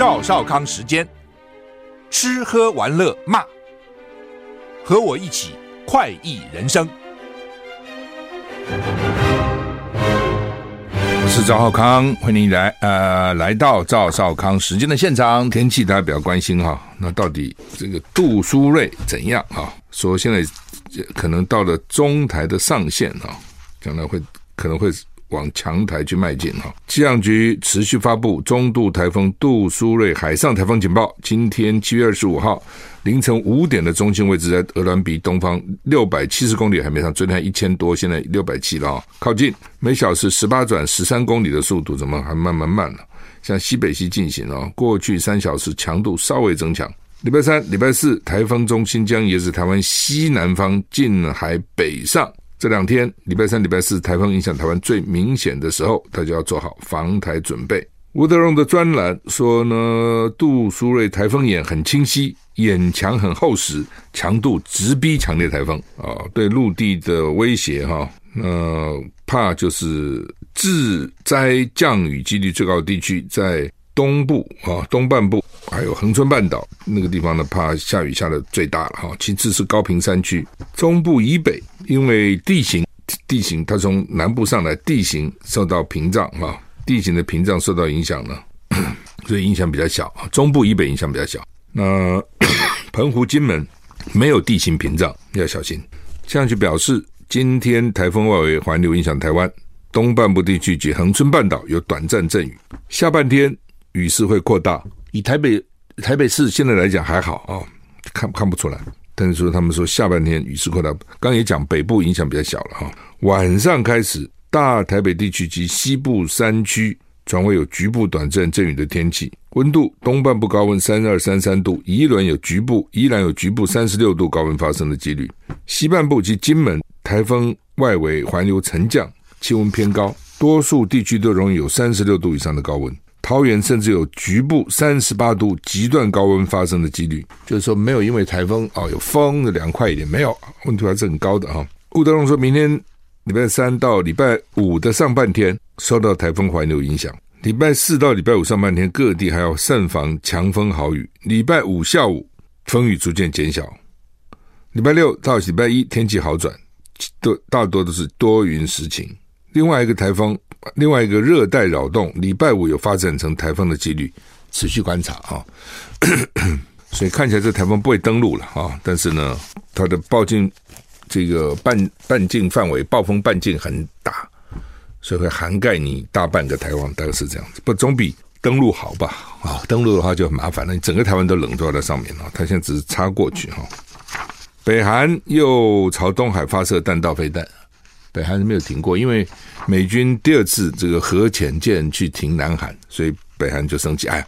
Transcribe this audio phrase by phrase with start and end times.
[0.00, 1.06] 赵少康时间，
[2.08, 3.44] 吃喝玩乐骂，
[4.82, 5.50] 和我一起
[5.86, 6.88] 快意人生。
[11.22, 15.50] 我是赵少康，欢迎你来呃来到赵少康时间的现场。
[15.50, 19.70] 天气大家比较关心哈，那到底这个杜苏芮怎样啊？
[19.90, 20.42] 说现在
[21.14, 23.36] 可能到了中台的上限啊，
[23.82, 24.18] 将来会
[24.56, 24.90] 可能会。
[25.30, 31.14] 往强台去迈进哈，气象局持续发布中度台风杜苏芮海上台风警报。
[31.22, 32.62] 今天七月二十五号
[33.02, 42.98] 凌晨五点的中心位置在鹅銮鼻东方六百七十公里海面上，昨天一千多，现在六百七了啊，靠近，每小时十八转十三公里的速度，怎么还慢慢慢了？
[43.42, 46.92] 向西北西进行啊，过去三小时强度稍微增强。
[47.22, 52.30] 礼拜三、礼拜四台风中心将沿着台湾西南方近海北上。
[52.60, 57.82] 这两天，礼拜三、礼拜四，台风影响台湾最明显的时候，大家要做好防台准备。
[58.12, 63.82] 吴德荣的专栏说呢，杜苏芮台风眼很清晰，眼墙很厚实，
[64.12, 68.44] 强度直逼强烈台风啊，对陆地的威胁哈，那
[69.24, 70.22] 怕就是
[70.52, 75.44] 致灾降雨几率最高的地区在东部啊，东半部。
[75.70, 79.14] 还有恒春半岛那个地方呢，怕下雨下的最大了哈。
[79.18, 82.86] 其次是高屏山区，中部以北，因为地形
[83.28, 88.38] 地形它从南部上来，地形受到屏障哈，地形的屏障受到影响呢，
[89.28, 90.26] 所以影响比较小啊。
[90.32, 91.46] 中部以北影响比较小。
[91.72, 91.84] 那
[92.90, 93.66] 澎湖、金门
[94.14, 95.78] 没有地形屏障，要小心。
[96.26, 99.52] 气象局表示，今天台风外围环流影响台湾
[99.92, 102.56] 东半部地区及恒春半岛有短暂阵雨，
[102.88, 103.54] 下半天
[103.92, 104.82] 雨势会扩大。
[105.12, 105.62] 以台北
[105.96, 107.58] 台北市现在来讲还好啊、
[108.12, 108.80] 看看不出来。
[109.14, 112.90] 但是说他们说下半天雨势扩大，刚也讲北部影响比较小了哈、
[113.20, 119.30] 晚上开始，大台北地区及西部山区转为有局部短暂阵雨的天气。
[119.50, 125.30] 温度东半部高温三二三三度，宜兰有局部宜兰有局部三十六度高温发生的几率。
[125.66, 132.96] 西半部及金门台风外围环流沉降，气温偏高，多数地区都容易有三十六度以上的高温。
[133.22, 141.66] 桃园甚至有局部三十八度极端高温发生的几率，就是说没有因为台风哦有风的凉快一点，没有，温度还是很高的哈。
[141.92, 142.72] 吴德龙说明天
[143.24, 152.26] 礼拜三到礼拜五的上半天受到台风环流影响，礼拜四到礼拜五上半天各地还要慎防强风豪雨，礼拜五下午
[152.66, 153.62] 风雨逐渐减小，
[154.72, 156.54] 礼拜六到礼拜一天气好转，
[157.20, 159.08] 都大多都是多云时晴。
[159.52, 160.38] 另外一个台风。
[160.74, 164.12] 另外一个热带扰动，礼拜五有发展成台风的几率，
[164.52, 165.44] 持续观察啊。
[166.92, 169.38] 所以看起来这台风不会登陆了啊，但是呢，
[169.74, 170.50] 它的暴径
[171.08, 174.28] 这个半半径范围，暴风半径很大，
[175.00, 177.62] 所以会涵盖你大半个台湾，大概是这样子。
[177.64, 179.14] 不总比登陆好吧？
[179.42, 182.30] 啊，登陆的话就很麻烦了，你整个台湾都笼罩在上面了。
[182.34, 183.62] 它现在只是插过去哈。
[184.64, 187.46] 北韩又朝东海发射弹道飞弹。
[188.12, 189.26] 北韩是没有停过，因为
[189.66, 194.08] 美军第二次这个核潜舰去停南韩，所以北韩就生气。
[194.08, 194.26] 哎呀，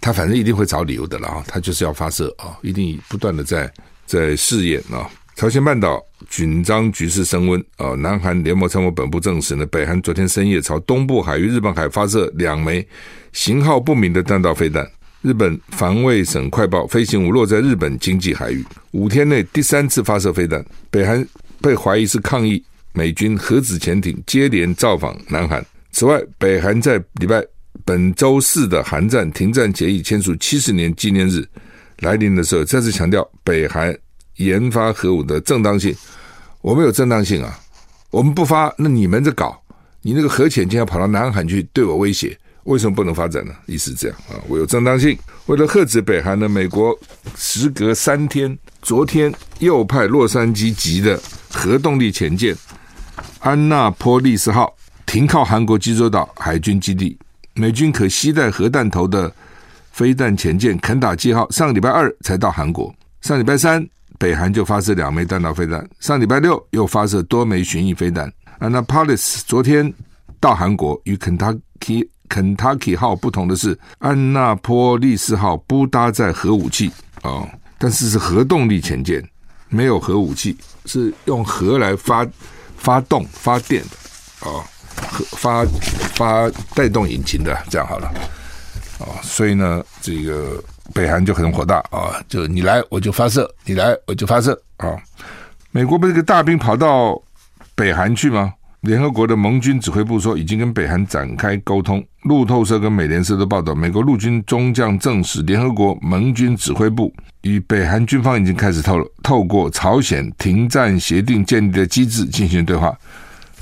[0.00, 3.72] 他反正一定会找理由的了啊，他就是要发射啊，一定不断的在
[4.06, 5.08] 在试验啊。
[5.34, 5.98] 朝鲜半岛
[6.28, 12.86] 紧张局势升温啊，南韩联盟参谋本部证实呢，北韩昨天深夜朝东部海域日本海发射两枚
[13.32, 14.86] 型号不明的弹道飞弹。
[15.22, 20.62] 日本防卫省快报，飞行物落在日本经济海域，五天内第三次发射飞弹。
[20.90, 21.24] 北韩
[21.60, 22.62] 被怀疑是抗议。
[22.92, 25.64] 美军核子潜艇接连造访南韩。
[25.90, 27.44] 此外，北韩在礼拜
[27.84, 31.46] 本周四的韩战停战协议签署七十年纪念日
[31.98, 33.96] 来临的时候，再次强调北韩
[34.36, 35.94] 研发核武的正当性。
[36.60, 37.58] 我们有正当性啊，
[38.10, 39.60] 我们不发，那你们在搞，
[40.00, 43.52] 你那个核潜艇要跑到南韩去对我威胁，为什么不能发展呢？
[43.66, 45.18] 意思是这样啊，我有正当性。
[45.46, 46.96] 为了遏制北韩呢，美国
[47.36, 52.56] 时隔三天，昨天又派洛杉矶级的核动力潜舰。
[53.42, 54.72] 安纳波利斯号
[55.04, 57.18] 停靠韩国济州岛海军基地，
[57.54, 59.30] 美军可携带核弹头的
[59.90, 63.84] 飞弹潜舰肯塔基号上个礼拜二才到韩国，上礼拜三
[64.16, 68.32] 北韩就发射两枚弹道飞弹，上礼拜六又发射多枚巡弋飞弹。
[68.60, 69.92] Annapolis 昨天
[70.38, 76.92] 到韩国，与肯塔基肯塔基号不同的是，安纳波利斯号不搭载核武器、
[77.24, 79.20] 哦，但是是核动力潜舰，
[79.68, 80.56] 没有核武器，
[80.86, 82.24] 是用核来发
[82.82, 84.64] 发动发电的啊、哦，
[85.38, 85.64] 发
[86.14, 88.06] 发带动引擎的，这样好了
[88.98, 90.62] 啊、所以呢，这个。
[90.92, 92.20] 北韩就很火大啊！
[92.28, 94.94] 就你来我就发射，你来我就发射啊！
[95.70, 97.18] 美国不是个大兵跑到
[97.74, 98.52] 北韩去吗？
[98.82, 102.04] 联合国的盟军指挥部说，已经跟北韩展开沟通。
[102.24, 112.92] 路透社跟美联社都报道，美国陆军中将证实，联合国盟军指挥部与北韩军方已经开始透透过朝鲜停战协定建立的机制进行对话，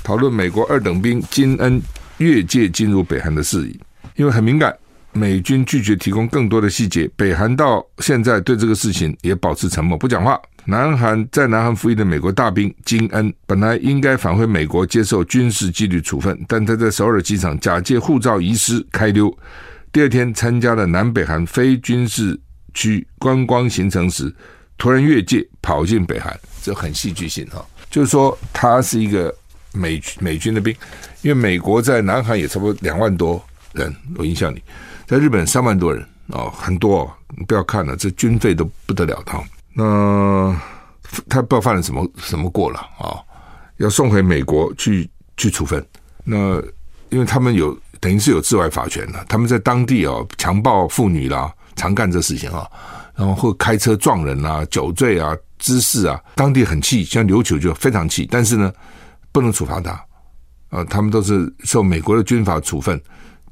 [0.03, 1.79] 讨论美国二等兵金恩
[2.17, 3.79] 越界进入北韩的事宜，
[4.15, 4.75] 因为很敏感。
[5.13, 10.39] 美军拒绝提供更多的细节，北韩到现在对这个事情也保持沉默，不讲话。
[10.65, 19.35] 南韩在南韩服役的美国大兵金恩本来应该返回美国接受军事纪律处分，但他在首尔机场假借护照遗失开溜，
[19.91, 22.39] 第二天参加了南北韩非军事
[22.75, 24.33] 区观光行程时，
[24.77, 27.65] 突然越界跑进北韩，这很戏剧性哈。
[27.89, 29.35] 就是说他是一个
[29.73, 30.73] 美美军的兵，
[31.23, 33.43] 因为美国在南韩也差不多两万多
[33.73, 34.61] 人，我印象里。
[35.11, 39.37] 在日本三万多人哦，很多哦，你不要看了，这军费都不得了他。
[39.73, 40.57] 那
[41.27, 43.19] 他不知道犯了什么什么过了啊、
[43.75, 45.85] 要送回美国去去处分。
[46.23, 46.55] 那
[47.09, 52.65] 因为他们有等于是有治外法权的，他们在当地哦强暴妇女啦，常干这事情啊，
[53.13, 58.71] 然后或开车撞人啊，酒醉啊，滋事啊，当地很气，像琉球就非常气，但是呢
[59.33, 59.91] 不能处罚他
[60.69, 62.97] 啊、他们都是受美国的军法处分。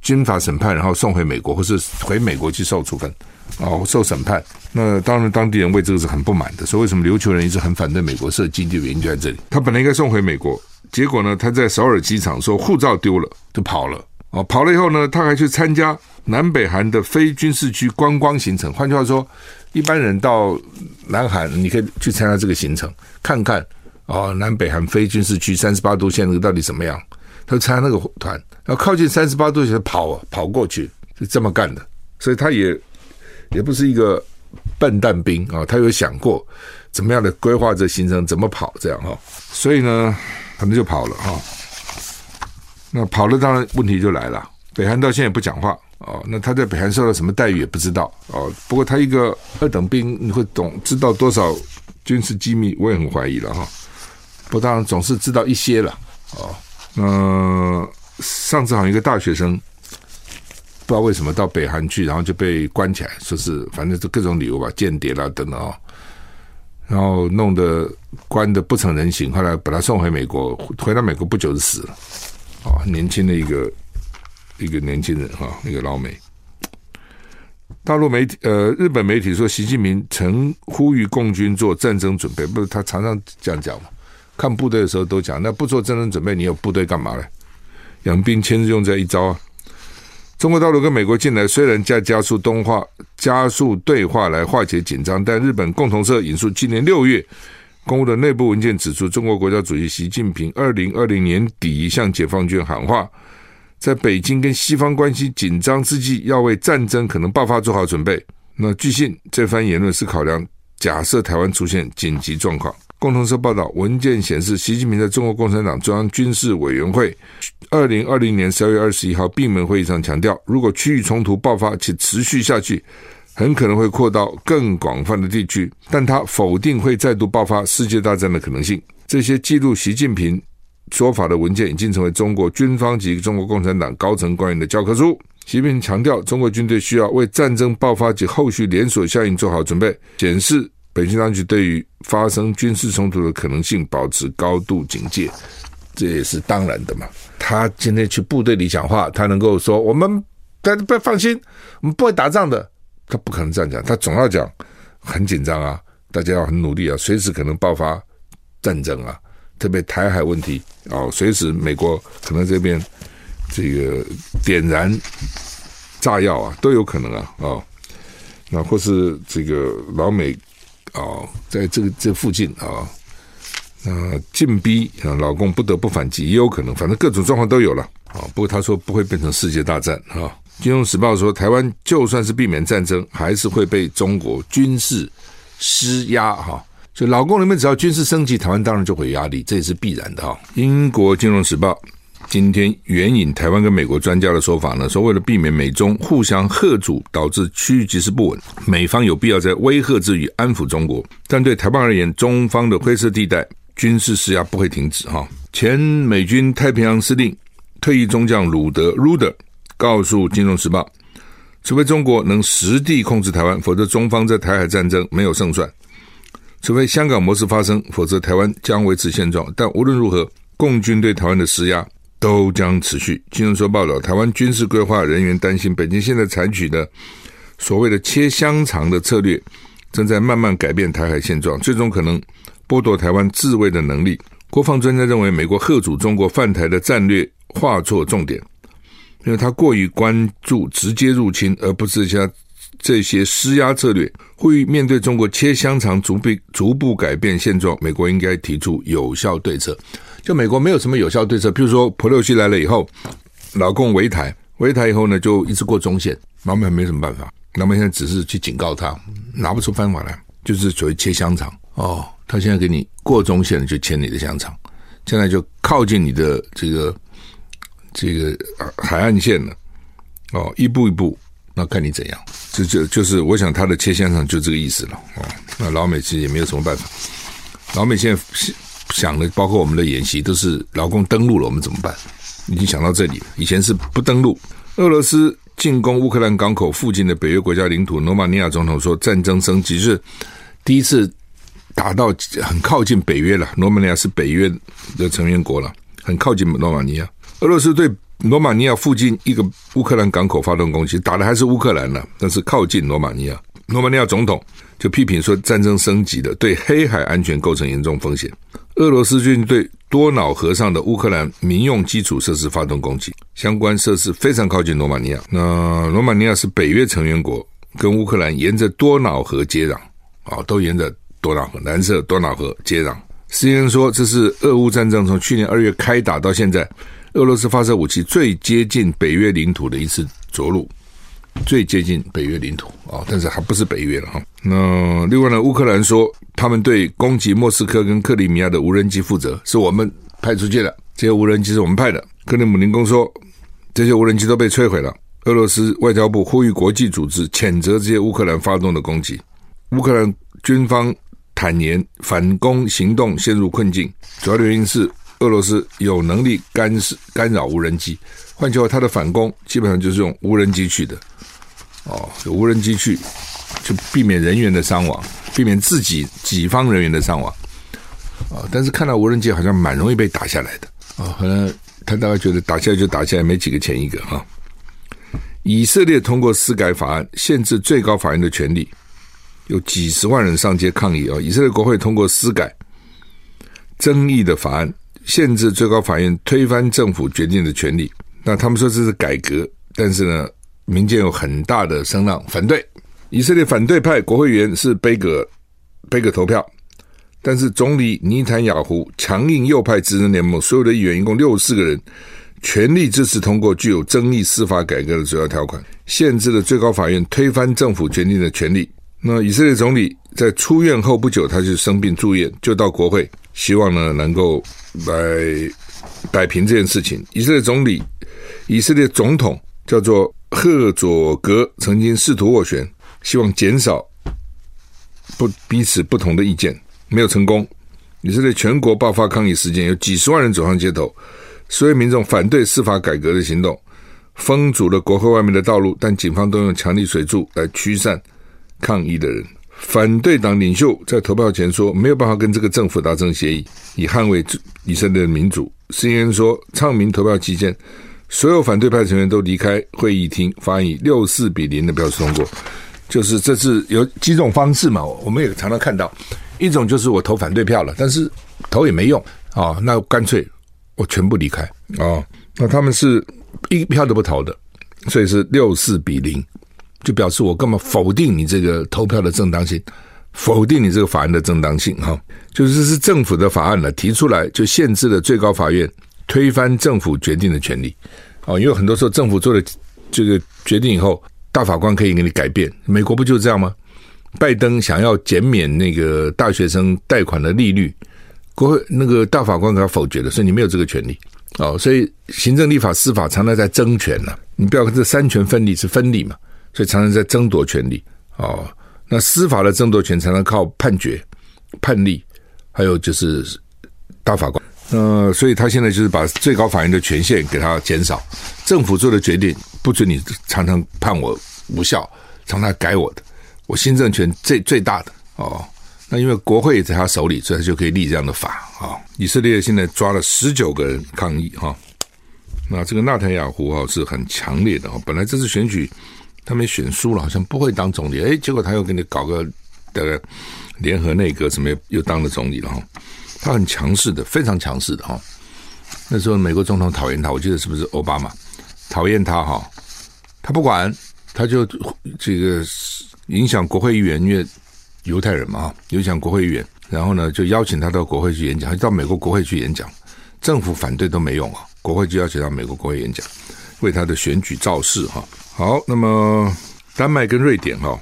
[0.01, 3.13] 军法审判，然后送回美国，或是回美国去受处分，
[3.59, 4.43] 哦，受审判。
[4.71, 6.65] 那当然，当地人为这个是很不满的。
[6.65, 9.37] 所以，为什么琉球人一直很反对美国设基地原因就在这里。
[9.49, 10.61] 他本来应该送回美国，
[10.91, 14.03] 结果呢，他在首尔机场说护照丢了，就跑了。
[14.31, 18.71] 哦，跑了以后呢，他还去参加南北韩的非军事区观光行程。
[18.71, 19.27] 换句话说，
[19.73, 20.55] 一般人到
[21.07, 22.93] 南韩，你可以去参加这个行程，
[23.23, 23.65] 看看
[24.05, 27.01] 哦，南北韩非军事区三十八度线那个到底怎么样。
[27.49, 30.87] 他参加那个团，要靠近三十八度线跑跑过去，
[31.17, 31.83] 是这么干的。
[32.19, 32.79] 所以他也
[33.49, 34.23] 也不是一个
[34.77, 36.45] 笨蛋兵啊，他有想过
[36.91, 39.17] 怎么样的规划这行程，怎么跑这样哈。
[39.51, 40.15] 所以呢，
[40.59, 41.41] 他们就跑了哈。
[42.91, 44.47] 那跑了，当然问题就来了。
[44.75, 46.23] 北韩到现在也不讲话哦。
[46.27, 48.51] 那他在北韩受到什么待遇也不知道哦。
[48.67, 51.55] 不过他一个二等兵，你会懂知道多少
[52.05, 52.75] 军事机密？
[52.79, 53.67] 我也很怀疑了哈。
[54.49, 55.97] 不，当然总是知道一些了
[56.35, 56.55] 哦。
[56.95, 57.87] 嗯、
[58.19, 59.55] 上次好像一个大学生，
[60.85, 65.73] 不知道为什么到北韩去，然后就被关起来，说是反正就各种理由吧，间谍啦等等哦，
[66.87, 67.89] 然后弄得
[68.27, 71.97] 关得不成人形，后来把他送回美国，回到美国不久就死了，
[72.65, 73.71] 啊，年轻的一个
[74.57, 76.17] 一个年轻人哈，一个老美。
[77.83, 83.89] 大陆媒体呃，日本媒体说，习近平曾呼吁共军做战争准备，不是他常常这样讲吗？
[84.39, 87.23] 看部队的时候都讲，那不做战争准备，你有部队干嘛呢？
[88.03, 89.39] 养兵千日用在一朝啊！
[90.37, 92.81] 中国大陆跟美国近来虽然在加速东化、
[93.17, 97.23] 加速对话来化解紧张，但日本共同社引述今年六月
[97.85, 103.05] 公布的内部文件指出，中国国家主席习近平二零二零年底向解放军喊话，
[103.77, 108.25] 在北京跟西方关系紧张之际，要为战争可能爆发做好准备。
[108.55, 110.47] 那据信这番言论是考量
[110.77, 112.73] 假设台湾出现紧急状况。
[112.99, 117.15] 共同社报道，文件显示，习近平在中国共产党中央军事委员会
[117.69, 122.83] 二零二零年十二月二十一号闭门会议上强调，如果区域冲突爆发且持续下去，
[123.33, 125.71] 很可能会扩到更广泛的地区。
[125.89, 128.81] 但他否定会再度爆发世界大战的可能性。
[129.07, 130.39] 这些记录习近平
[130.91, 135.17] 说法的文件已经成为中国军方及中国共产党高层官员的教科书。
[135.45, 140.69] 习近平强调，中国军队需要为战争爆发及后续连锁效应做好准备，显示。
[140.91, 145.29] 北京当局对于发生军事冲突的可能性保持高度警戒，
[145.95, 147.07] 这也是当然的嘛。
[147.37, 150.21] 他今天去部队里讲话，他能够说我们
[150.61, 151.39] 大家不要放心，
[151.81, 152.69] 我们不会打仗的，
[153.07, 154.51] 他不可能这样讲，他总要讲
[154.99, 155.79] 很紧张啊，
[156.11, 158.01] 大家要很努力啊，随时可能爆发
[158.61, 159.17] 战争啊，
[159.59, 162.83] 特别台海问题哦，随时美国可能这边
[163.51, 164.03] 这个
[164.43, 164.91] 点燃
[166.01, 167.63] 炸药啊，都有可能啊，哦，
[168.49, 170.37] 那或是这个老美。
[170.93, 172.87] 哦，在这个这附近啊，
[173.83, 178.21] 那进逼啊，老公不得不反击，也有可能，反正各种状况都有了啊。
[178.33, 180.31] 不过他说不会变成世界大战啊。
[180.61, 185.09] 金融时报说，台湾就算是避免战争，还是会被中国军事
[185.57, 186.61] 施压哈。
[186.93, 190.37] 所以老共那边只要军事升级，台湾当然就会有压力，这也是必然的哈。
[190.55, 191.79] 英国金融时报
[192.29, 201.03] 今天援引台湾跟美国专家的说法呢，说为了避免美中互相吓阻，导致区域局势不稳，美方有必要在威吓之余安抚中国。
[201.25, 203.43] 但对台湾而言，中方的灰色地带
[203.75, 205.27] 军事施压不会停止哈。
[205.53, 207.35] 前美军太平洋司令
[207.81, 209.33] 退役中将鲁德 （Ruder）
[209.75, 210.81] 告诉《金融时报》，
[211.63, 215.67] 除非中国能实地控制台湾，否则中方在台海战争没有胜算；
[216.61, 219.51] 除非香港模式发生，否则台湾将维持现状。
[219.55, 221.83] 但无论如何，共军对台湾的施压。
[222.19, 223.21] 都将持续。
[223.31, 226.87] 金融说报道，台湾军事规划人员担心，北京现在采取的
[227.57, 229.41] 所谓的“切香肠”的策略，
[229.91, 232.21] 正在慢慢改变台海现状，最终可能
[232.67, 234.19] 剥夺台湾自卫的能力。
[234.49, 238.41] 国防专家认为，美国贺主中国犯台的战略画错重点，
[239.25, 242.29] 因为他过于关注直接入侵，而不是像
[242.79, 244.11] 这些施压策略。
[244.35, 249.77] 呼吁面对中国“切香肠”逐步逐步改变现状，美国应该提出有效对策。
[250.21, 252.87] 就美国没有什么有效对策，譬如说普洛西来了以后，
[253.53, 258.97] 老共围台，围台以后呢，就一直过中线，老美没什么办法，老美现在只是去警告他，
[259.33, 264.55] 拿不出方法来，就是所谓切香肠哦，他现在给你过中线就切你的香肠，
[265.05, 266.95] 现在就靠近你的这个
[267.93, 268.37] 这个
[268.77, 269.53] 海岸线了，
[270.33, 271.17] 哦，一步一步，
[271.59, 272.19] 那看你怎样，
[272.53, 275.25] 就就就是我想他的切线上就这个意思了，哦，
[275.57, 276.87] 那老美其实也没有什么办法，
[277.75, 278.21] 老美现在。
[278.95, 281.93] 想的包括我们的演习都是老共登陆了，我们怎么办？
[282.47, 283.21] 已经想到这里。
[283.37, 284.35] 以前是不登陆。
[284.77, 290.01] 俄罗斯进攻乌克兰港口附近的北约国家领土，罗马尼亚总统说战争升级，是
[290.65, 291.07] 第一次
[291.75, 292.07] 打到
[292.41, 293.47] 很靠近北约了。
[293.57, 294.51] 罗马尼亚是北约
[294.97, 297.07] 的成员国了，很靠近罗马尼亚。
[297.41, 297.87] 俄罗斯对
[298.23, 299.43] 罗马尼亚附近一个
[299.75, 303.41] 乌克兰港口发动攻击，打的还是乌克兰呢，但是靠近罗马尼亚。
[303.67, 304.43] 罗马尼亚总统
[304.77, 308.29] 就批评说战争升级的，对黑海安全构成严重风险。
[308.75, 315.19] 俄罗斯最近对多瑙河上的乌克兰民用基础设施发动攻击，相关设施非常靠近罗马尼亚。
[315.29, 317.45] 那罗马尼亚是北约成员国，
[317.77, 319.75] 跟乌克兰沿着多瑙河接壤，
[320.23, 322.95] 啊，都沿着多瑙河，蓝色多瑙河接壤。
[323.31, 326.67] CNN 说，这是俄乌战争从去年二月开打到现在，
[327.19, 330.67] 俄罗斯发射武器最接近北约领土的一次着陆。
[331.45, 334.21] 最接近北约领土啊，但是还不是北约了哈。
[334.41, 339.89] 那另外呢，乌克兰说他们对攻击莫斯科跟克里米亚的无人机负责，是我们
[340.21, 342.03] 派出去的，这些无人机是我们派的。
[342.25, 343.09] 克里姆林宫说
[343.73, 344.93] 这些无人机都被摧毁了。
[345.25, 349.19] 俄罗斯外交部呼吁国际组织谴责这些乌克兰发动的攻击。
[349.71, 350.93] 乌克兰军方
[351.35, 353.89] 坦言反攻行动陷入困境，
[354.21, 357.97] 主要的原因是俄罗斯有能力干涉干扰无人机。
[358.35, 360.97] 换句话，他的反攻基本上就是用无人机去的。
[361.83, 362.97] 哦，无人机去，
[363.63, 365.03] 就避免人员的伤亡，
[365.35, 367.33] 避免自己己方人员的伤亡。
[368.29, 370.67] 啊，但是看到无人机好像蛮容易被打下来的。
[371.03, 371.51] 啊，可能
[371.85, 374.23] 他大概觉得打下来就打下来，没几个钱一个哈。
[375.43, 378.69] 以色列通过私改法案，限制最高法院的权力，
[379.47, 381.19] 有几十万人上街抗议啊。
[381.19, 382.53] 以色列国会通过私改
[383.79, 384.71] 争议的法案，
[385.05, 387.91] 限制最高法院推翻政府决定的权利。
[388.23, 390.27] 那他们说这是改革，但是呢？
[390.71, 392.63] 民间有很大的声浪反对，
[393.09, 395.27] 以色列反对派国会议员是杯葛
[395.89, 396.45] 杯葛投票，
[397.23, 401.81] 但是总理尼坦雅胡强硬右派执政联盟所有的议员一共六十四个人
[402.43, 408.69] 全力支持通过具有争议司法改革的主要条款，限制了最高法院推翻政府决定的权利。
[409.01, 414.43] 那以色列总理在出院后不久，他就生病住院，就到国会，希望呢能够
[414.85, 415.51] 来
[416.11, 417.05] 摆平这件事情。
[417.13, 417.81] 以色列总理，
[418.47, 420.13] 以色列总统叫做。
[420.31, 422.71] 赫佐格曾经试图斡旋，
[423.01, 423.83] 希望减少
[425.17, 426.55] 不彼此不同的意见，
[426.87, 427.45] 没有成功。
[428.01, 430.95] 以色列全国爆发抗议事件，有几十万人走上街头，
[431.49, 433.59] 所有民众反对司法改革的行动，
[434.13, 437.99] 封堵了国会外面的道路，但警方都用强力水柱来驱散
[438.61, 439.25] 抗议的人。
[439.59, 444.25] 反对党领袖在投票前说，没有办法跟这个政府达成协议，以捍卫
[444.65, 445.51] 以色列的民主。
[445.69, 447.55] CNN 说，昌明投票期间。
[448.11, 452.27] 所有反对派成员都离开会议厅，发以六四比零的票数通过。
[452.87, 455.93] 就是这次有几种方式嘛，我们也常常看到，
[456.39, 458.11] 一种就是我投反对票了，但是
[458.49, 458.99] 投也没用
[459.35, 460.27] 啊、那干脆
[460.73, 461.43] 我全部离开
[461.77, 462.03] 啊、
[462.35, 463.05] 那他们是
[463.49, 464.35] 一票都不投的，
[464.87, 466.25] 所以是六四比零，
[466.83, 469.61] 就表示我根本否定你这个投票的正当性，
[470.13, 471.99] 否定你这个法案的正当性哈、
[472.33, 475.69] 就是是政府的法案了，提出来就限制了最高法院。
[476.11, 477.71] 推翻政府决定的权利，
[478.25, 479.39] 哦，因为很多时候政府做了
[479.91, 480.99] 这个决定以后，
[481.31, 482.51] 大法官可以给你改变。
[482.65, 483.53] 美国不就这样吗？
[484.17, 487.71] 拜登想要减免那个大学生贷款的利率，
[488.33, 490.97] 国会那个大法官给他否决了，所以你没有这个权利
[491.37, 491.55] 哦。
[491.59, 496.15] 所以行政、立法、司法常常在争权呢、你不要看这三权分立是分立嘛，
[496.53, 497.83] 所以常常在争夺权利
[498.17, 498.47] 哦。
[498.87, 501.03] 那司法的争夺权常常靠判决、
[501.61, 502.03] 判例，
[502.51, 503.23] 还有就是
[504.03, 504.43] 大法官。
[504.71, 508.01] 呃，所以他现在就是把最高法院的权限给他减少，
[508.45, 511.89] 政府做的决定不准你常常判我无效，
[512.25, 513.01] 常常改我的。
[513.47, 515.43] 我新政权最最大的哦，
[515.89, 521.55] 那因为国会也在他手里，所以他就可以立这样的法啊、以色列现在抓了十九个人抗议哈、
[522.47, 524.79] 那这个纳坦雅胡哈是很强烈的哦。
[524.85, 525.67] 本来这次选举
[526.29, 529.25] 他们选输了，好像不会当总理，哎，结果他又给你搞个
[529.73, 529.99] 的
[530.59, 532.61] 联合内阁，什么又当了总理了哈、
[533.19, 535.01] 他很强势的，非常强势的哈、
[535.89, 538.13] 那时候美国总统讨厌他，我记得是不是奥巴马？
[538.69, 539.49] 讨厌他哈、
[540.21, 540.71] 他不管，
[541.15, 541.43] 他就
[541.97, 542.45] 这个。
[543.07, 544.23] 影响国会议员，因为
[544.83, 549.67] 犹太人嘛，影响国会议员，然后呢，就邀请他到国会去演讲，到美国国会去演讲，
[550.21, 553.03] 政府反对都没用啊，国会就邀请到美国国会演讲，
[553.61, 555.03] 为他的选举造势哈。
[555.33, 556.35] 好，那么
[556.75, 557.79] 丹麦跟瑞典哈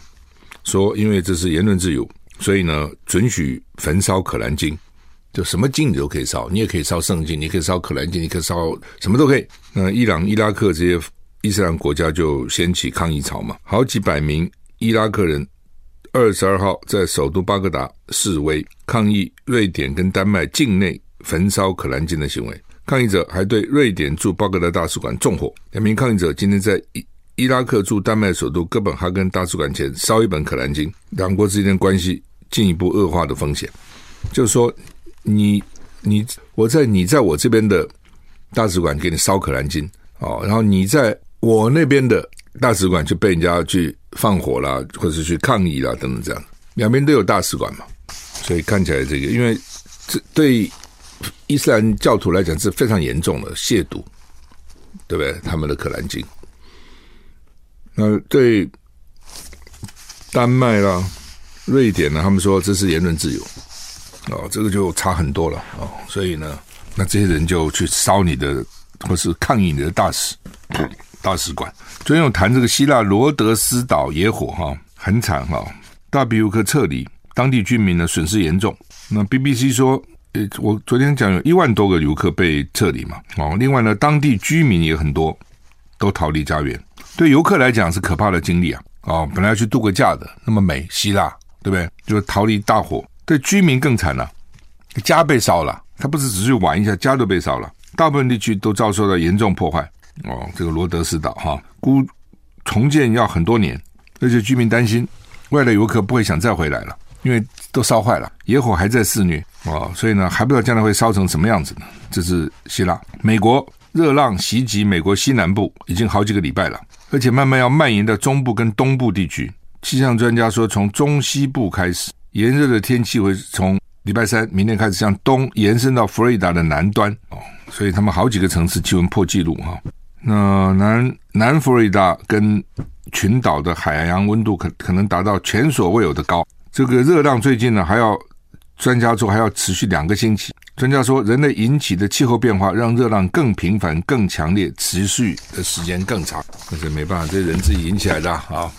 [0.63, 2.07] 说，因为这是言论自由，
[2.39, 4.77] 所以呢，准许焚烧可兰经，
[5.33, 9.47] 就什么经你都可以烧，你也可以烧圣经，你可以烧可兰经，你可以烧什么都可以。
[9.73, 10.99] 那伊朗、伊拉克这些
[11.41, 14.49] 伊斯兰国家就掀起抗议潮嘛，好几百名。
[14.79, 15.47] 伊拉克人
[16.11, 25.53] 二十二号在首都巴格达示威抗议瑞典跟丹麦境内焚烧可兰经的行为，抗议者还对瑞典驻巴格达大使馆纵火。
[25.71, 33.69] 两名抗议者今天在伊伊拉克驻丹麦首都哥本哈根大使馆前烧一本可兰经，两国之间关系进一步恶化的风险。
[34.31, 34.73] 就是说，
[35.21, 35.61] 你
[36.01, 36.25] 你
[36.55, 37.87] 我在你在我这边的
[38.53, 39.87] 大使馆给你烧可兰经
[40.19, 42.27] 哦，然后你在我那边的。
[42.59, 47.85] 大使馆就被人家去放火啦，或者去抗议啦，等等，这样两边都有大使馆嘛，
[48.41, 49.55] 所以看起来这个，因为
[50.07, 50.67] 这对
[51.47, 54.03] 伊斯兰教徒来讲是非常严重的亵渎，
[55.07, 55.33] 对不对？
[55.43, 56.23] 他们的可兰经，
[57.95, 58.69] 那对
[60.31, 61.03] 丹麦啦、
[61.65, 63.41] 瑞典呢，他们说这是言论自由，
[64.29, 66.59] 哦，这个就差很多了哦，所以呢，
[66.95, 68.63] 那这些人就去烧你的，
[69.07, 70.35] 或是抗议你的大使。
[71.19, 71.73] 大使馆
[72.05, 75.65] 昨天有谈这个希腊罗德斯岛野火哈，很惨哈，
[76.09, 78.77] 大庇乌克撤离，当地居民呢损失严重。
[79.09, 80.01] 那 BBC 说，
[80.59, 85.37] 我昨天讲有一万多个游客被撤离嘛，哦，另外呢，当地居民也很多，
[85.97, 86.79] 都逃离家园。
[87.15, 91.89] 对游客来讲是可怕的经历啊，哦，本来要去度个假的，那么美，希腊，对不对？
[92.05, 94.29] 就逃离大火，对居民更惨了，
[95.03, 99.81] 家被烧了，他不是只是玩一下，家都被烧了，大部分地区都遭受到严重破坏。
[100.23, 102.05] 哦，这个罗德斯岛哈，估
[102.65, 103.79] 重建要很多年，
[104.19, 105.07] 而且居民担心
[105.49, 111.85] 外来游客不会想再回来了，因为都烧坏了，野火还在肆虐哦，所以呢，还不知道将来会烧成什么样子呢。
[112.09, 116.79] 这是希腊，美国热浪袭击美国西南部已经好几个礼拜了，
[117.11, 119.51] 而且慢慢要蔓延到中部跟东部地区。
[119.81, 127.37] 气象专家说，从中西部开始，炎热的天气会从礼拜三明天开始向东延伸到佛罗里达的南端哦，
[127.69, 129.77] 所以他们好几个城市气温破纪录哈。
[130.21, 132.63] 那南南佛罗里达跟
[133.11, 136.45] 群岛的海洋温度可可能达到前所未有的高。
[136.71, 138.17] 这个热浪最近呢，还要
[138.77, 140.53] 专家说还要持续两个星期。
[140.75, 146.43] 专家说，人类引起的气候变化让热浪更频繁、更强烈，持续的时间更长。
[146.69, 148.71] 但是没办法，这人自己引起来的啊。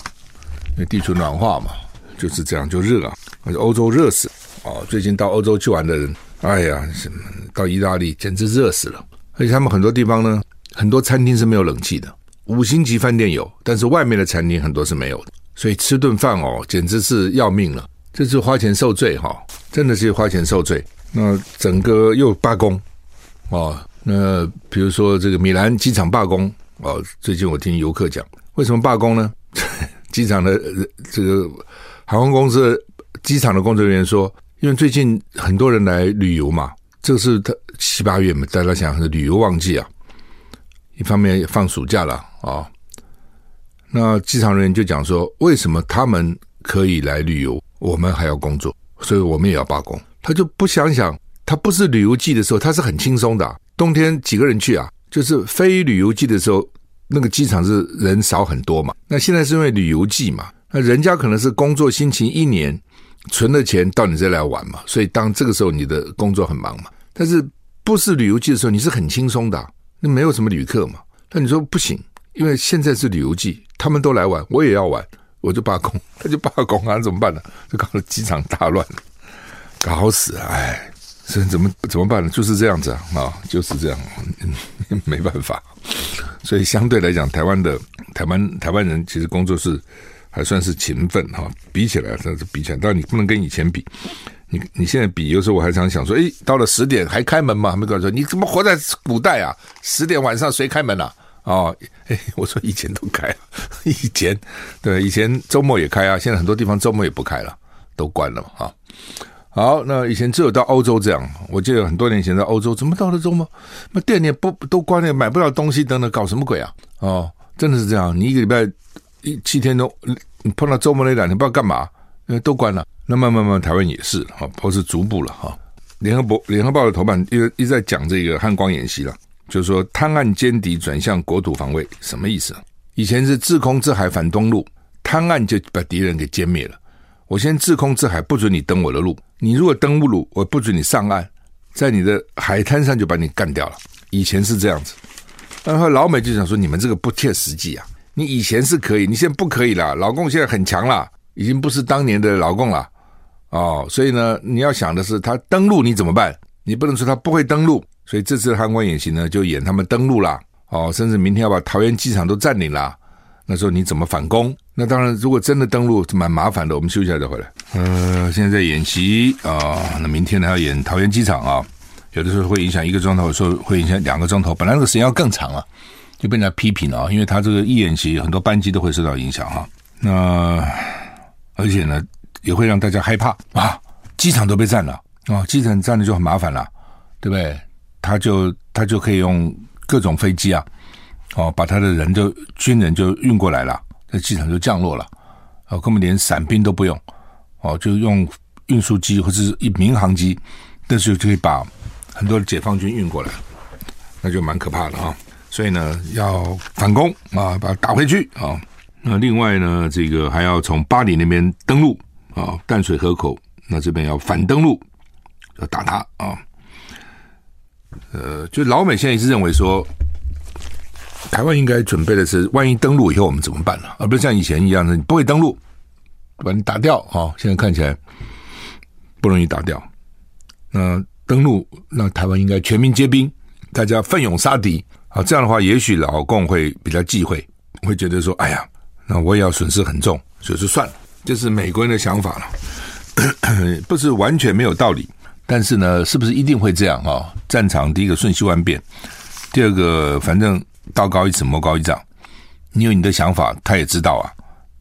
[0.77, 1.73] 因为地球暖化嘛，
[2.17, 3.15] 就是这样就热啊。
[3.45, 4.31] 而且欧洲热死
[4.63, 7.19] 哦，最近到欧洲去玩的人，哎呀，什么
[7.53, 9.05] 到意大利简直热死了。
[9.33, 10.41] 而且他们很多地方呢。
[10.75, 17.85] 很多餐厅是没有冷气的，五星级饭店有，但是外面的餐厅很多是没有的，所以吃顿饭哦，简直是要命了。
[18.13, 19.37] 这是花钱受罪哈，
[19.73, 20.85] 真的是花钱受罪。
[21.11, 22.81] 那整个又罢工
[23.51, 29.33] 哦，那比如说这个米兰机场罢工哦，最近我听游客讲，为什么罢工呢？
[30.13, 30.61] 机场的
[31.11, 31.51] 这个
[32.05, 32.81] 航空公司
[33.25, 36.71] 机场的工作人员说，因为最近很多人来旅游嘛，
[37.03, 39.85] 这是他七八月嘛，大家想是旅游旺季啊。
[40.97, 42.67] 一方面放暑假了啊、哦，
[43.91, 50.01] 那机场人员就讲说，为什么他们可以来旅游，我们还要工作，所以我们也要罢工。
[50.23, 54.91] 他就不想想，他不是旅游季的时候，他是很轻松的，冬天几个人去啊？
[55.11, 56.69] 就是非旅游季的时候，
[57.07, 58.95] 那个机场是人少很多嘛。
[59.07, 62.79] 那现在是因为旅游季嘛，那人家可能是工作辛勤一年
[63.31, 66.91] 存了钱到你这来玩嘛，所以当这个时候你的工作很忙嘛。
[67.15, 67.43] 但是
[67.83, 69.73] 不是旅游季的时候，你是很轻松的。
[70.01, 71.01] 那没有什么旅客嘛？
[71.33, 71.99] 那你说不行，
[72.35, 75.03] 因为现在是旅游季，他们都来玩，我也要玩，
[75.41, 77.41] 我就罢工， 他就罢工啊，怎么办呢？
[77.71, 78.85] 就搞得机场大乱，
[79.81, 80.91] 搞死，哎，
[81.27, 82.29] 这怎么怎么办呢？
[82.31, 83.99] 就是这样子啊，啊，就是这样，
[85.07, 85.63] 没办法。
[86.43, 87.79] 所以相对来讲，台湾的
[88.15, 89.81] 台湾台湾人其实工作是
[90.29, 93.85] 还算是勤奋哈，比起来算是比起来，但你不能跟以前比。
[94.51, 97.77] 你你现在比，有时候我还常想说，诶，到了十点还开门吗？
[97.77, 99.55] 没跟我说，你怎么活在古代啊？
[99.83, 101.13] 十点晚上谁开门啊？
[101.49, 101.75] 哦，
[102.09, 103.35] 诶，我说以前都开，
[103.85, 104.39] 以前
[104.83, 106.19] 对，以前周末也开啊。
[106.19, 107.57] 现在很多地方周末也不开了，
[107.97, 108.71] 都关了啊。
[109.49, 113.51] 好，那以前只有到欧洲这样，我记得很多年前在欧洲，怎么到了周末，
[113.91, 116.71] 那店也不都关了，买不到东西等等，搞什么鬼啊？
[116.99, 118.71] 哦，真的是这样，你一个礼拜
[119.23, 119.91] 一七天都，
[120.43, 121.89] 你碰到周末那两天不知道干嘛，
[122.27, 122.87] 因为都关了。
[123.07, 125.57] 那慢慢慢，台湾也是哈，或是逐步了哈。
[126.01, 129.15] 联合报联合报的头版一直一直在讲这个汉光演习了，
[129.49, 132.55] 就是说滩岸歼敌转向国土防卫，什么意思？
[132.95, 134.67] 以前是制空制海反登陆，
[135.03, 136.79] 滩岸就把敌人给歼灭了。
[137.27, 139.17] 我先制空制海，不准你登我的路。
[139.39, 141.29] 你如果登陆，我不准你上岸，
[141.73, 143.77] 在你的海滩上就把你干掉了。
[144.11, 144.95] 以前是这样子，
[145.65, 147.87] 然后老美就想说，你们这个不切实际啊！
[148.15, 149.95] 你以前是可以，你现在不可以了。
[149.95, 152.89] 老共现在很强了，已经不是当年的老共了。
[153.51, 156.35] 哦，所以呢，你要想的是他登陆你怎么办？
[156.65, 157.85] 你不能说他不会登陆。
[158.09, 160.41] 所以这次的汉光演习呢，就演他们登陆啦。
[160.71, 162.97] 哦，甚至明天要把桃园机场都占领了。
[163.45, 164.57] 那时候你怎么反攻？
[164.75, 166.75] 那当然，如果真的登陆，蛮麻烦的。
[166.75, 167.47] 我们休息一下再回来。
[167.75, 171.63] 呃，现在在演习啊，那明天呢要演桃园机场啊，
[172.13, 174.55] 有的时候会影响一个钟头，有时候会影响两个钟头。
[174.55, 175.63] 本来那个时间要更长了，
[176.19, 179.69] 就被人家批评了啊，因为他这个一演习，很多班机都会受到影响哈。
[180.01, 180.67] 那
[181.57, 182.03] 而且呢。
[182.43, 183.77] 也会让大家害怕啊！
[184.17, 184.93] 机场都被占了
[185.27, 185.45] 啊！
[185.49, 186.65] 机场占了就很麻烦了，
[187.21, 187.59] 对不对？
[188.01, 189.55] 他就他就可以用
[189.87, 190.65] 各种飞机啊，
[191.35, 193.81] 哦，把他的人就军人就运过来了，
[194.11, 195.07] 在机场就降落了，
[195.69, 197.01] 哦，根本连伞兵都不用，
[197.61, 198.27] 哦，就用
[198.67, 200.39] 运输机或者是一民航机，
[200.87, 201.65] 那时候就可以把
[202.15, 203.31] 很多的解放军运过来，
[204.21, 205.17] 那就蛮可怕的啊！
[205.51, 208.61] 所以呢，要反攻啊，把它打回去啊！
[209.01, 211.99] 那另外呢，这个还要从巴里那边登陆。
[212.35, 214.81] 啊，淡水河口，那这边要反登陆，
[215.59, 216.39] 要打他啊！
[218.13, 219.87] 呃，就老美现在一直认为说，
[221.31, 223.89] 台湾应该准备的是，万一登陆以后我们怎么办呢？
[223.99, 225.57] 而不是像以前一样的，你不会登陆，
[226.37, 227.35] 把你打掉啊！
[227.37, 227.97] 现在看起来
[229.21, 229.83] 不容易打掉。
[230.71, 233.31] 那登陆，那台湾应该全民皆兵，
[233.73, 235.23] 大家奋勇杀敌啊！
[235.23, 237.47] 这样的话，也许老共会比较忌讳，
[237.83, 238.67] 会觉得说，哎呀，
[239.07, 240.93] 那我也要损失很重，所以说算了。
[241.25, 245.07] 这是美国人的想法了， 不是完全没有道理，
[245.51, 247.33] 但是呢，是不是一定会这样啊？
[247.49, 248.81] 战场第一个瞬息万变，
[249.51, 251.99] 第二个反正道高一尺魔高一丈，
[252.71, 254.29] 你有你的想法，他也知道啊，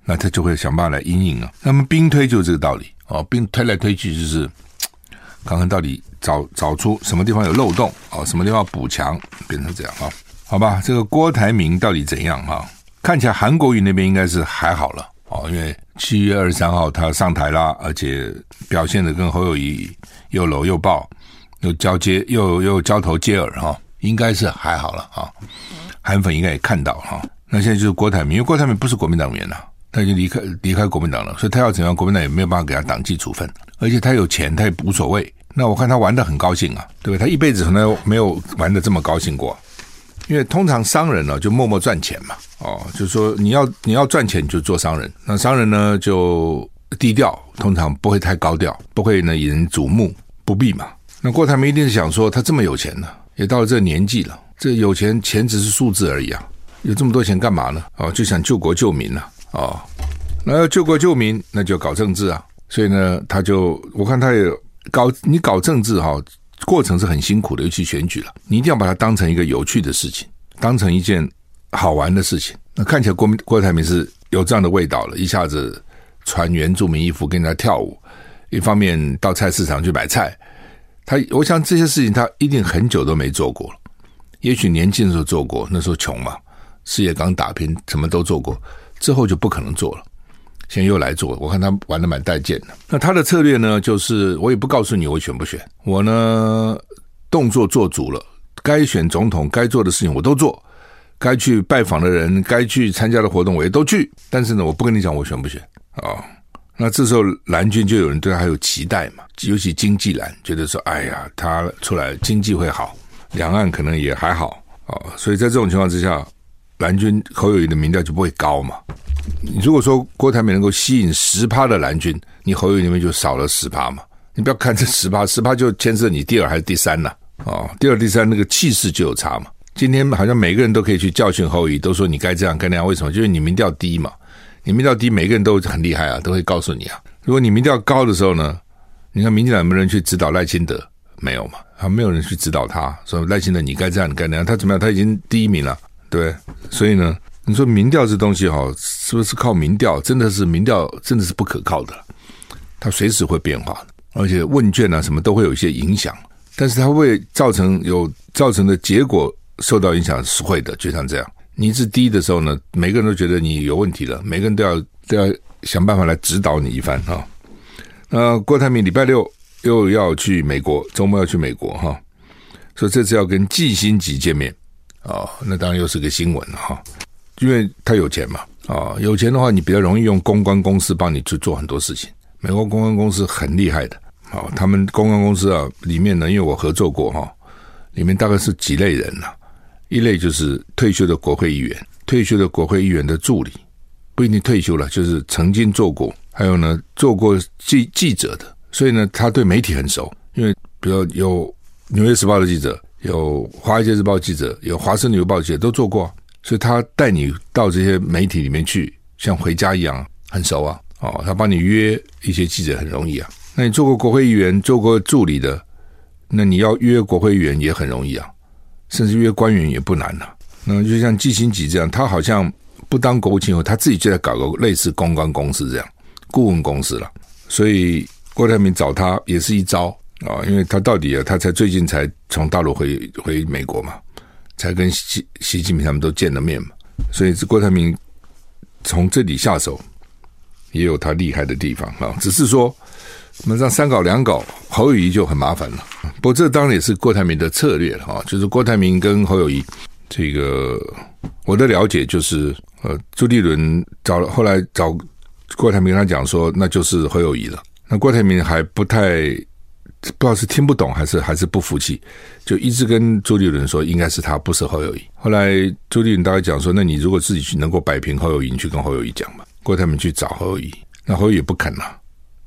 [0.03, 1.49] 那他就会想办法来因应啊。
[1.61, 4.49] 那么兵推就是这个道理哦，兵推来推去就是
[5.45, 10.11] 看看到底找找出什么地方有漏洞啊，什么地方补强，变成这样啊？
[10.43, 12.69] 好吧，这个郭台铭到底怎样哈？
[13.01, 15.09] 看起来韩国瑜那边应该是还好了。
[15.29, 18.33] 哦，因为七月二十三号他上台啦，而且
[18.69, 19.89] 表现的跟侯友谊
[20.29, 21.09] 又搂又抱，
[21.61, 25.27] 又交接，又又交头接耳哈，应该是还好了啊。
[26.01, 27.21] 韩粉应该也看到哈。
[27.49, 29.57] 那现在就是郭台铭，因为郭台铭不是国民党员了，
[29.91, 35.33] 他已经离开离开国民党了，所以他要怎样，国民党也没有办法给他党纪处分，而且他有钱，他也无所谓。
[35.53, 37.25] 那我看他玩的很高兴啊，对不对？
[37.25, 39.57] 他一辈子从来没有玩的这么高兴过。
[40.27, 45.11] 因为通常商人呢，就默默赚钱嘛，哦，就是说你要你要赚钱，你就做商人。
[45.25, 50.13] 那商人呢就低调，通常不会太高调，不会呢引人瞩目，
[50.43, 50.87] 不必嘛。
[51.21, 56.45] 那郭台铭一定是想说，他这么有钱呢，也到了这年纪了，这有钱钱只是数字而已啊，
[56.81, 57.83] 有这么多钱干嘛呢？
[57.95, 59.79] 哦，就想救国救民了，哦，
[60.45, 62.43] 那要救国救民，那就搞政治啊。
[62.69, 64.43] 所以呢，他就我看他也
[64.91, 66.21] 搞你搞政治哈。
[66.65, 70.27] 过程是很辛苦的，尤其选举了，你一定要把它当成一个有趣的事情，
[70.59, 71.29] 当成一件
[71.71, 72.55] 好玩的事情。
[72.73, 75.83] 那看起来郭郭台铭是有这样的味道了，一下子
[76.25, 77.97] 穿原住民衣服跟人家跳舞，
[78.49, 80.37] 一方面到菜市场去买菜，
[81.05, 83.79] 他我想这些事情他一定很久都没做过了。
[84.41, 86.35] 也许年轻的时候做过，那时候穷嘛，
[86.85, 88.59] 事业刚打拼，什么都做过，
[88.99, 90.03] 之后就不可能做了。
[90.69, 92.67] 现在又来做，我看他玩的蛮带劲的。
[92.89, 96.77] 那他的策略呢，就是我也不告诉你我选不选，我呢
[97.29, 98.21] 动作做足了，
[98.63, 100.61] 该选总统该做的事情我都做，
[101.17, 104.11] 该去拜访的人，该去参加的活动我也都去。
[104.29, 106.23] 但是呢，我不跟你讲我选不选啊、哦。
[106.75, 112.95] 那这时候蓝军就有人对他有期待嘛，尤其经济蓝觉得说，哎呀，他出来经济会好，
[113.31, 116.25] 两岸可能也还好啊、所以在这种情况之下，
[116.77, 118.75] 蓝军侯友宜的民调就不会高嘛。
[119.41, 124.03] 你如果说郭台铭能够吸引十趴的蓝军，你侯友宜那边就少了十趴嘛。
[124.33, 127.11] 你不要看这十趴，十趴就牵涉你第二还是第三呐？
[127.45, 129.47] 哦，第二、第三那个气势就有差嘛。
[129.75, 133.11] 今天好像每个人都可以去教训侯友宜，都说你该这样该那样，为什么？
[133.11, 134.11] 就是你民调低嘛。
[134.63, 136.99] 你民调低，每个人都很厉害啊，都会告诉你啊。
[137.23, 138.59] 如果你民调高的时候呢，
[139.11, 140.81] 你看民进党有没有人去指导赖清德？
[141.19, 144.45] 没有嘛，还没有人去指导他，说赖清德你该这样，你该那样。
[144.45, 144.79] 他怎么样？
[144.79, 145.77] 他已经第一名了，
[146.09, 146.35] 对。
[146.69, 150.01] 所以呢，你说民调这东西哈，是不是靠民调？
[150.01, 151.97] 真的是民调，真的是不可靠的，
[152.77, 156.13] 它随时会变化，而且问卷啊什么都会有一些影响。
[156.57, 161.25] 但是它会造成有造成的结果受到影响是会的，就像这样。
[161.55, 164.75] 你是低的时候呢，每个人都觉得你有问题了，每个人都要
[165.07, 165.33] 都要
[165.63, 167.25] 想办法来指导你一番哈。
[168.09, 169.25] 那郭台铭礼拜六
[169.61, 171.97] 又要去美国，周末要去美国哈，
[172.75, 174.53] 所以这次要跟季新吉见面
[175.03, 176.83] 啊，那当然又是个新闻哈，
[177.39, 182.09] 因为他有钱嘛啊，有钱的话你比较容易用公关公司帮你去做很多事情。
[182.39, 183.95] 美国公关公司很厉害的
[184.31, 187.31] 啊，他们公关公司啊里面呢，因为我合作过哈，
[187.93, 189.27] 里面大概是几类人呢？
[189.89, 193.51] 一类就是退休的国会议员，退休的国会议员的助理，
[194.15, 201.55] 不一定退休了，就是曾经做过，还有呢做过记记者的，所以呢他对媒体很熟，因为比如有
[201.87, 206.13] 纽约时报的记者，有华尔街日报记者，有华盛顿邮报记者都做过，
[206.47, 215.61] 所以他带你到这些媒体里面去，像回家一样，很熟啊，哦，他帮你约一些记者很容易啊，那你做过国会议员，做过助理的，
[216.29, 218.25] 那你要约国会议员也很容易啊。
[218.87, 222.49] 甚至约官员也不难了，那就像季辛吉这样，他好像
[222.87, 225.85] 不当国务卿后，他自己就在搞个类似公关公司这样
[226.27, 227.11] 顾问公司了。
[227.49, 229.87] 所以郭台铭找他也是一招
[230.25, 233.95] 啊，因为他到底啊，他才最近才从大陆回回美国嘛，
[234.57, 236.69] 才跟习习近平他们都见了面嘛，
[237.11, 237.95] 所以这郭台铭
[238.83, 239.79] 从这里下手
[240.71, 242.75] 也有他厉害的地方啊，只是说。
[243.43, 245.85] 那么这三搞两搞，侯友谊就很麻烦了。
[246.15, 249.63] 不过这当然也是郭台铭的策略了哈，就是郭台铭跟侯友谊
[250.09, 250.81] 这个
[251.45, 254.97] 我的了解就是，呃，朱立伦找了后来找
[255.55, 257.61] 郭台铭他讲说，那就是侯友谊了。
[257.87, 259.29] 那郭台铭还不太
[260.13, 262.01] 不知道是听不懂还是还是不服气，
[262.45, 265.01] 就一直跟朱立伦说应该是他，不是侯友谊。
[265.15, 265.53] 后来
[265.89, 269.43] 朱立伦大概讲说，那你如果自己去能够摆平侯友谊，你去跟侯友谊讲嘛。
[269.63, 270.73] 郭台铭去找侯友谊，
[271.05, 271.83] 那侯友宜不肯呐。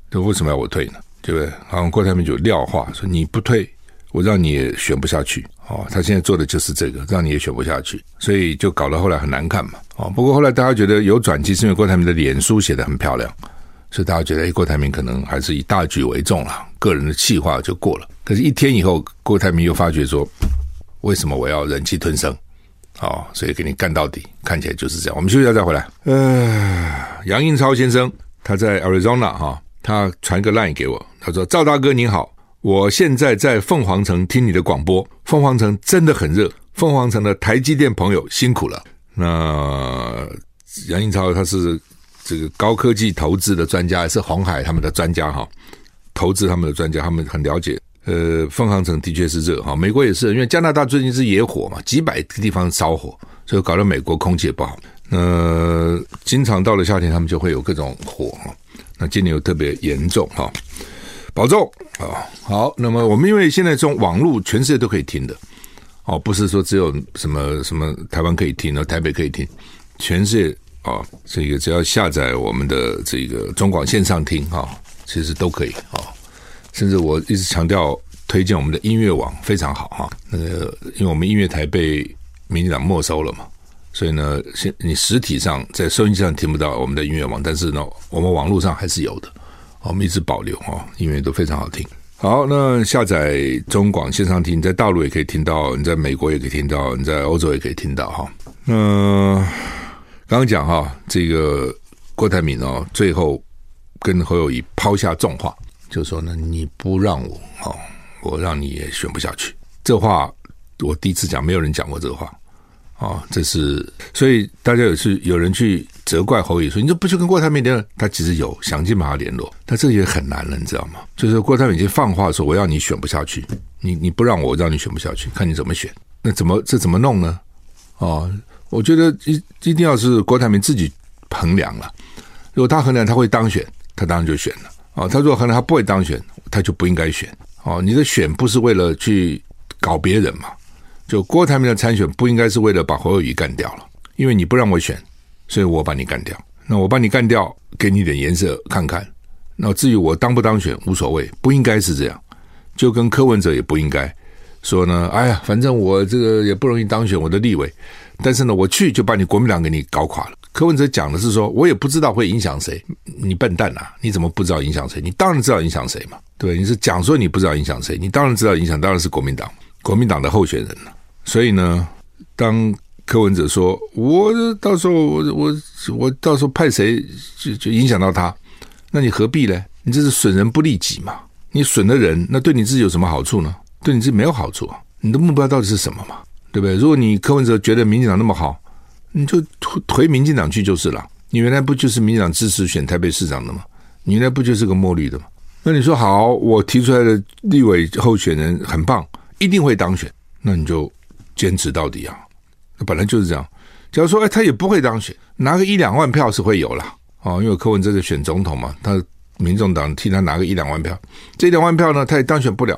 [0.09, 0.93] 这为什么要我退呢？
[1.21, 1.51] 对不对？
[1.67, 3.69] 好像郭台铭就撂话说，你不退，
[4.11, 5.45] 我让你也选不下去。
[5.67, 9.73] 哦，他现在做的就是这个，让你也选不下去，所以就搞得后来很难看嘛。
[9.95, 13.31] 哦，不过后来大家觉得有转机，是因为郭台铭的脸书写得很漂亮，
[13.91, 18.09] 所以大家觉得，哎，郭台铭可能还是以大局为重了，个人的气话就过了。
[18.25, 20.27] 可是，一天以后，郭台铭又发觉说，
[21.01, 22.35] 为什么我要忍气吞声？
[22.99, 25.15] 哦，所以给你干到底，看起来就是这样。
[25.15, 25.87] 我们休息一下再回来。
[26.05, 26.91] 呃，
[27.25, 28.11] 杨应超先生
[28.43, 29.61] 他在 Arizona 哈。
[29.83, 38.83] 他传个 line 给我，他说：“赵大哥您好，我现在在凤凰城听你的广播，凤凰城真的很热，凤凰城的台积电朋友辛苦了。”
[39.15, 40.27] 那
[40.89, 41.81] 杨应超他是
[42.23, 45.49] 这个高科技投资的专家，是红海他们的专家哈，
[46.21, 47.81] 投资他们的专家，他们很了解。
[48.05, 54.77] 呃，凤凰城的确是热哈，美国也是，因为加拿大最近是野火嘛，几百个地方烧火，所以搞得美国空气也不好。
[55.09, 58.55] 呃，经常到了夏天，他们就会有各种火哈。
[58.99, 60.51] 那今年又特别严重哈，
[61.33, 62.21] 保重啊！
[62.43, 65.35] 好，那么我们因为现在这种网络全世界都可以听的
[66.05, 69.47] 哦，不是说只有什么什么台湾可以听，然后台北可以听，
[69.97, 74.69] 全世界啊，这个只要下载我们的这个中广线上听哈，
[75.05, 76.01] 其实都可以啊。
[76.73, 81.99] 甚至我一直强调推荐我们的音乐网非常好哈，那个因为我们音乐台被
[82.47, 83.45] 民进党没收了嘛。
[83.93, 89.27] 所以呢，现你实体上在收音机上听不到我们的音乐网，但是呢，我们网络上还是有的，
[89.81, 91.85] 我们一直保留哦，音乐都非常好听。
[92.15, 98.31] 好，那下载中广线上听，在大陆也可以听到，你在美国也可以听到，你在欧洲也可以听到哈。
[98.63, 99.35] 那
[100.25, 101.75] 刚刚讲哈，这个
[102.15, 103.43] 郭台铭哦，最后
[104.01, 105.55] 跟侯友宜抛下重话，
[105.89, 107.75] 就说呢，你不让我哦，
[108.21, 109.55] 我让你也选不下去。
[109.83, 110.31] 这话
[110.79, 112.31] 我第一次讲，没有人讲过这个话。
[112.99, 113.83] 哦，这是
[114.13, 117.83] 所以大家有是有人去责怪侯友宜说，你就不去跟郭台铭联络？
[117.97, 120.99] 他其实有想尽办法联络，但这也很难了，你知道吗？
[121.15, 123.43] 就是郭台铭已经放话说，我要你选不下去，
[123.79, 125.91] 你你不让我，我让你选不下去，看你怎么选。
[126.21, 127.39] 那怎么这怎么弄呢？
[127.97, 128.31] 哦，
[128.69, 129.33] 我觉得一
[129.63, 130.91] 一定要是郭台铭自己
[131.31, 131.91] 衡量了。
[132.53, 133.65] 如果他衡量他会当选，
[134.01, 134.69] 他当然就选了。
[134.95, 137.31] 哦，他如果可能他不会当选，他就不应该选。
[137.63, 139.39] 哦，你的选不是为了去
[139.79, 140.49] 搞别人嘛？
[141.07, 143.85] 就郭台铭的参选不应该是为了把侯友宜干掉了，
[144.15, 144.99] 因为你不让我选，
[145.47, 146.35] 所以我把你干掉。
[146.65, 149.07] 那我把你干掉，给你点颜色看看。
[149.55, 152.19] 那至于我当不当选无所谓，不应该是这样。
[152.75, 154.11] 就跟柯文哲也不应该
[154.63, 155.09] 说呢。
[155.13, 157.71] 哎呀，反正我这个也不容易当选我的立委，
[158.23, 160.37] 但是呢，我去就把你国民党给你搞垮了。
[160.51, 162.83] 柯文哲讲的是说，我也不知道会影响谁。
[163.05, 163.81] 你笨蛋呐！
[164.01, 164.99] 你怎么不知道影响谁？
[165.01, 166.57] 你当然知道影响谁嘛，对？
[166.57, 169.49] 你是讲说你不知道影响谁，你当然知道影响，当然是国民党，
[169.81, 170.93] 国民党的候选人了。
[171.23, 171.87] 所以呢，
[172.35, 172.73] 当
[173.05, 175.55] 柯文哲说，我到时候我我
[175.95, 177.03] 我到时候派谁
[177.37, 178.33] 就就影响到他，
[178.91, 179.63] 那你何必呢？
[179.83, 181.15] 你这是损人不利己嘛？
[181.51, 183.55] 你损了人，那对你自己有什么好处呢？
[183.83, 184.77] 对你自己没有好处啊！
[184.99, 186.17] 你的目标到底是什么嘛？
[186.51, 186.75] 对不对？
[186.75, 188.60] 如果你柯文哲觉得民进党那么好，
[189.11, 189.43] 你就
[189.87, 191.05] 回民进党去就是了。
[191.29, 193.63] 你原来不就是民进党支持选台北市长的吗？
[194.03, 195.25] 你原来不就是个墨绿的吗？
[195.63, 199.05] 那你说好，我提出来的立委候选人很棒，
[199.37, 200.91] 一定会当选，那你就
[201.35, 202.17] 坚持到底啊！
[202.77, 203.45] 那本来就是这样。
[203.91, 206.83] 假如说，哎，他也不会当选，拿个一两万票是会有了
[207.21, 209.01] 哦，因为柯文哲在选总统嘛，他
[209.37, 210.99] 民众党替他拿个一两万票，
[211.37, 212.77] 这两万票呢，他也当选不了，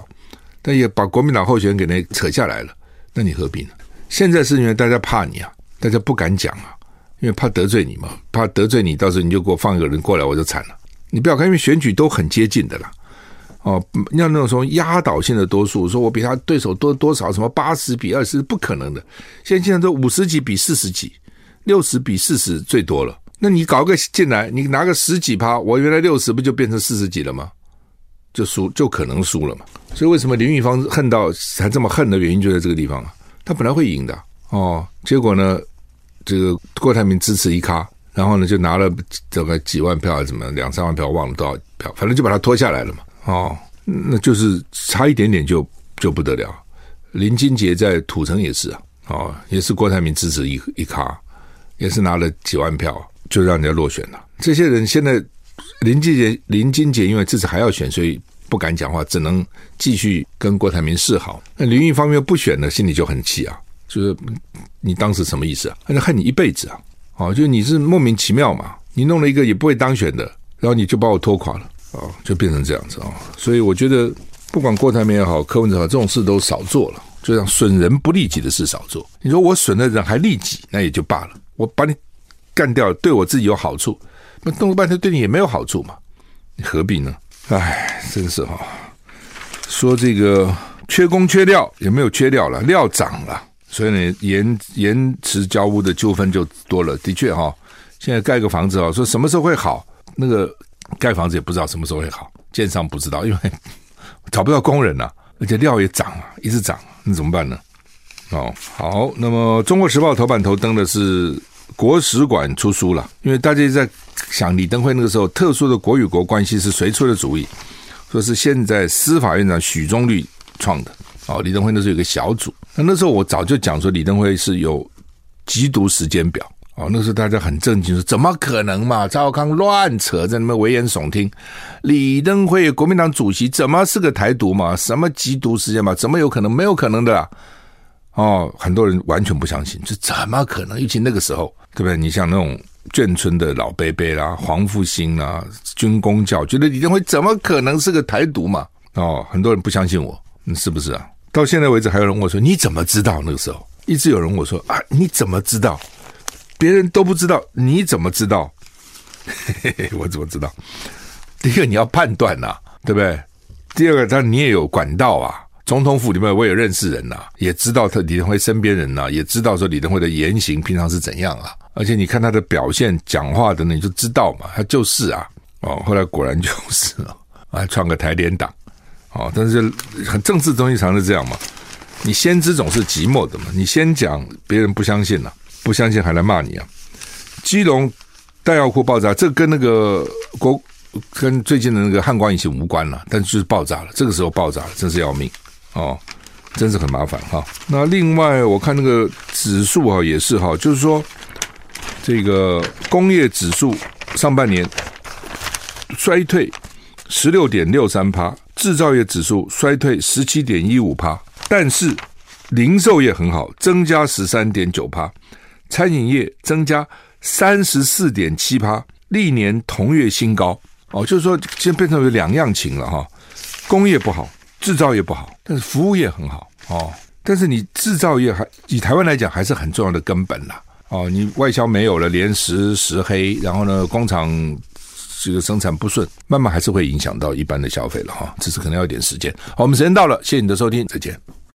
[0.61, 2.73] 但也把国民党候选人给那扯下来了，
[3.13, 3.69] 那你何必呢？
[4.09, 5.49] 现在是因为大家怕你啊。
[5.83, 6.71] 大家不敢讲啊，
[7.19, 10.77] 因为怕得罪你嘛，怕得罪你，到时候你就给我放一个人过来，我就惨了。
[11.09, 12.89] 你不要看，因为选举都很接近的啦。
[13.63, 19.03] 哦，要那种说压倒性的多数，说我比他对手多多少，什么八十比二十，不可能的。
[19.43, 21.11] 现在现在都五十几比四十几，
[21.65, 23.19] 六十比四十最多了。
[23.37, 27.51] 那你搞个进来，你拿个十几趴，我原来六十不就变成四十几了吗？
[28.33, 29.65] 就输，就可能输了嘛。
[29.93, 33.13] 所以为什么林玉芳恨到还这么恨的原因就在这个地方啊？
[33.43, 34.17] 他本来会赢的
[34.49, 35.59] 哦，结果呢？
[36.25, 38.91] 这个郭台铭支持一咖，然后呢就拿了
[39.29, 42.99] 这个几万票还是怎么两三万票，忘了多少票，反正就把他拖下来了嘛。
[43.25, 46.53] 哦，那就是差一点点就就不得了。
[47.11, 51.17] 林金杰在土城也是啊，哦，也是郭台铭支持一一咖，
[51.77, 54.19] 也是拿了几万票就让人家落选了。
[54.39, 55.23] 这些人现在
[55.81, 59.45] 林金杰林金杰因为这次还要选，所以不敢讲话，只能
[59.77, 61.41] 继续跟郭台铭示好。
[61.55, 63.59] 那林玉芳又不选呢，心里就很气啊。
[63.87, 64.15] 就是
[64.79, 65.77] 你当时什么意思啊？
[65.85, 66.77] 他就恨你一辈子啊！
[67.17, 70.23] 哦，就你是莫名其妙嘛，你弄了一个也不会当选的，
[70.59, 73.07] 然后你就把我拖垮了哦，就变成这样子啊！
[73.37, 74.11] 所以我觉得，
[74.51, 79.07] 不管郭台铭也好，柯文哲好，这种事都少做了，就像损人不利己的事少做。
[79.21, 81.31] 你说我损了人还利己，那也就罢了。
[81.55, 81.95] 我把你
[82.53, 83.99] 干掉，对我自己有好处，
[84.41, 85.95] 那弄了半天对你也没有好处嘛，
[86.55, 87.15] 你何必呢？
[87.49, 88.59] 哎，真是哈，
[89.67, 90.55] 说这个
[90.87, 93.43] 缺工缺料也没有缺料了，料涨了。
[93.73, 96.95] 所以呢，延延迟交屋的纠纷就多了。
[96.99, 97.51] 的确哈，
[97.97, 99.83] 现在盖个房子啊，说什么时候会好？
[100.15, 100.47] 那个
[100.99, 103.51] 盖房子也不知道什么时候会好，建商不知道，因为
[104.29, 107.57] 找不到工人呐、啊， 而且料也涨啊，一直涨，那怎么办呢？
[108.29, 111.35] 哦，好，那么《中国时报》头版头登的是
[111.75, 113.89] 国史馆出书了，因为大家在
[114.29, 117.47] 想李登辉那个时候特殊的国与国关系是谁出的主意？
[118.11, 120.23] 说是现在司法院长许宗立
[120.59, 120.91] 创的。
[121.25, 124.89] 哦，李登辉那时候有个小组，那那时候我早就讲说李登辉是有
[125.45, 126.45] 缉毒时间表。
[126.75, 129.07] 哦，那时候大家很震惊，说怎么可能嘛？
[129.07, 131.29] 赵康乱扯，在那边危言耸听。
[131.83, 134.75] 李登辉国民党主席怎么是个台独嘛？
[134.75, 135.93] 什么缉毒时间嘛？
[135.93, 136.51] 怎么有可能？
[136.51, 137.29] 没有可能的啦。
[138.13, 140.81] 哦，很多人完全不相信，这怎么可能？
[140.81, 141.95] 尤其那个时候，对不对？
[141.95, 142.59] 你像那种
[142.91, 148.65] 眷村的老伯伯啦、黄复兴啦、军公教，觉得李登辉怎么可能是个台独嘛？
[148.95, 151.05] 哦，很多人不相信我，你是不是啊？
[151.33, 155.79] 到现在为止，还有人问我说：“你怎么知道那个时候？”一直有人问我说：“啊，你怎么知道？
[156.59, 158.49] 别人都不知道，你怎么知道？”
[159.25, 160.53] 嘿嘿嘿，我怎么知道？
[161.41, 163.19] 第一个你要判断呐、啊，对不对？
[163.73, 165.41] 第二个，当然你也有管道啊。
[165.65, 171.55] 总统府里面我也认识人呐、也知道他李登辉身边人呐、也知道说李登辉的言行平常是怎样啊。
[171.73, 175.27] 而且你看他的表现、讲话等等，你就知道嘛，他就是啊。
[175.61, 177.15] 哦，后来果然就是啊，
[177.49, 178.53] 还创个台联党。
[179.13, 179.61] 哦，但是
[180.05, 181.37] 很政治东西常是这样嘛，
[182.01, 185.31] 你先知总是寂寞的嘛，你先讲，别人不相信了、
[185.63, 186.65] 不相信还来骂你啊。
[187.43, 187.91] 基隆
[188.43, 190.03] 弹药库爆炸，这跟那个
[190.39, 190.59] 国
[191.11, 195.29] 跟最近的那个汉光演习无关了，但是就是爆炸了，这个时候爆炸了，真是要命
[195.73, 195.97] 哦，
[196.55, 197.43] 真是很麻烦哈。
[197.67, 201.03] 那另外我看那个指数哈也是哈，就是说
[202.01, 203.75] 这个工业指数
[204.15, 204.67] 上半年
[205.97, 206.51] 衰退
[207.09, 208.35] 十六点六三趴。
[208.63, 211.93] 制造业指数衰退十七点一五趴，但是
[212.51, 215.11] 零售业很好，增加十三点九趴，
[215.67, 216.87] 餐饮业增加
[217.19, 220.57] 三十四点七趴，历年同月新高。
[220.91, 223.05] 哦，就是说现在变成有两样情了哈，
[223.67, 224.29] 工业不好，
[224.61, 226.89] 制造业不好，但是服务业很好哦。
[227.21, 230.63] 但是你制造业还以台湾来讲还是很重要的根本啦。
[230.87, 234.29] 哦，你外销没有了，连时时黑，然后呢，工厂
[235.23, 238.35] 这个生产不顺，慢慢还是会影响到一般的消费了哈。
[238.41, 239.33] 只是可能要一点时间。
[239.55, 241.42] 好，我们时间到了，谢谢你的收听，再见。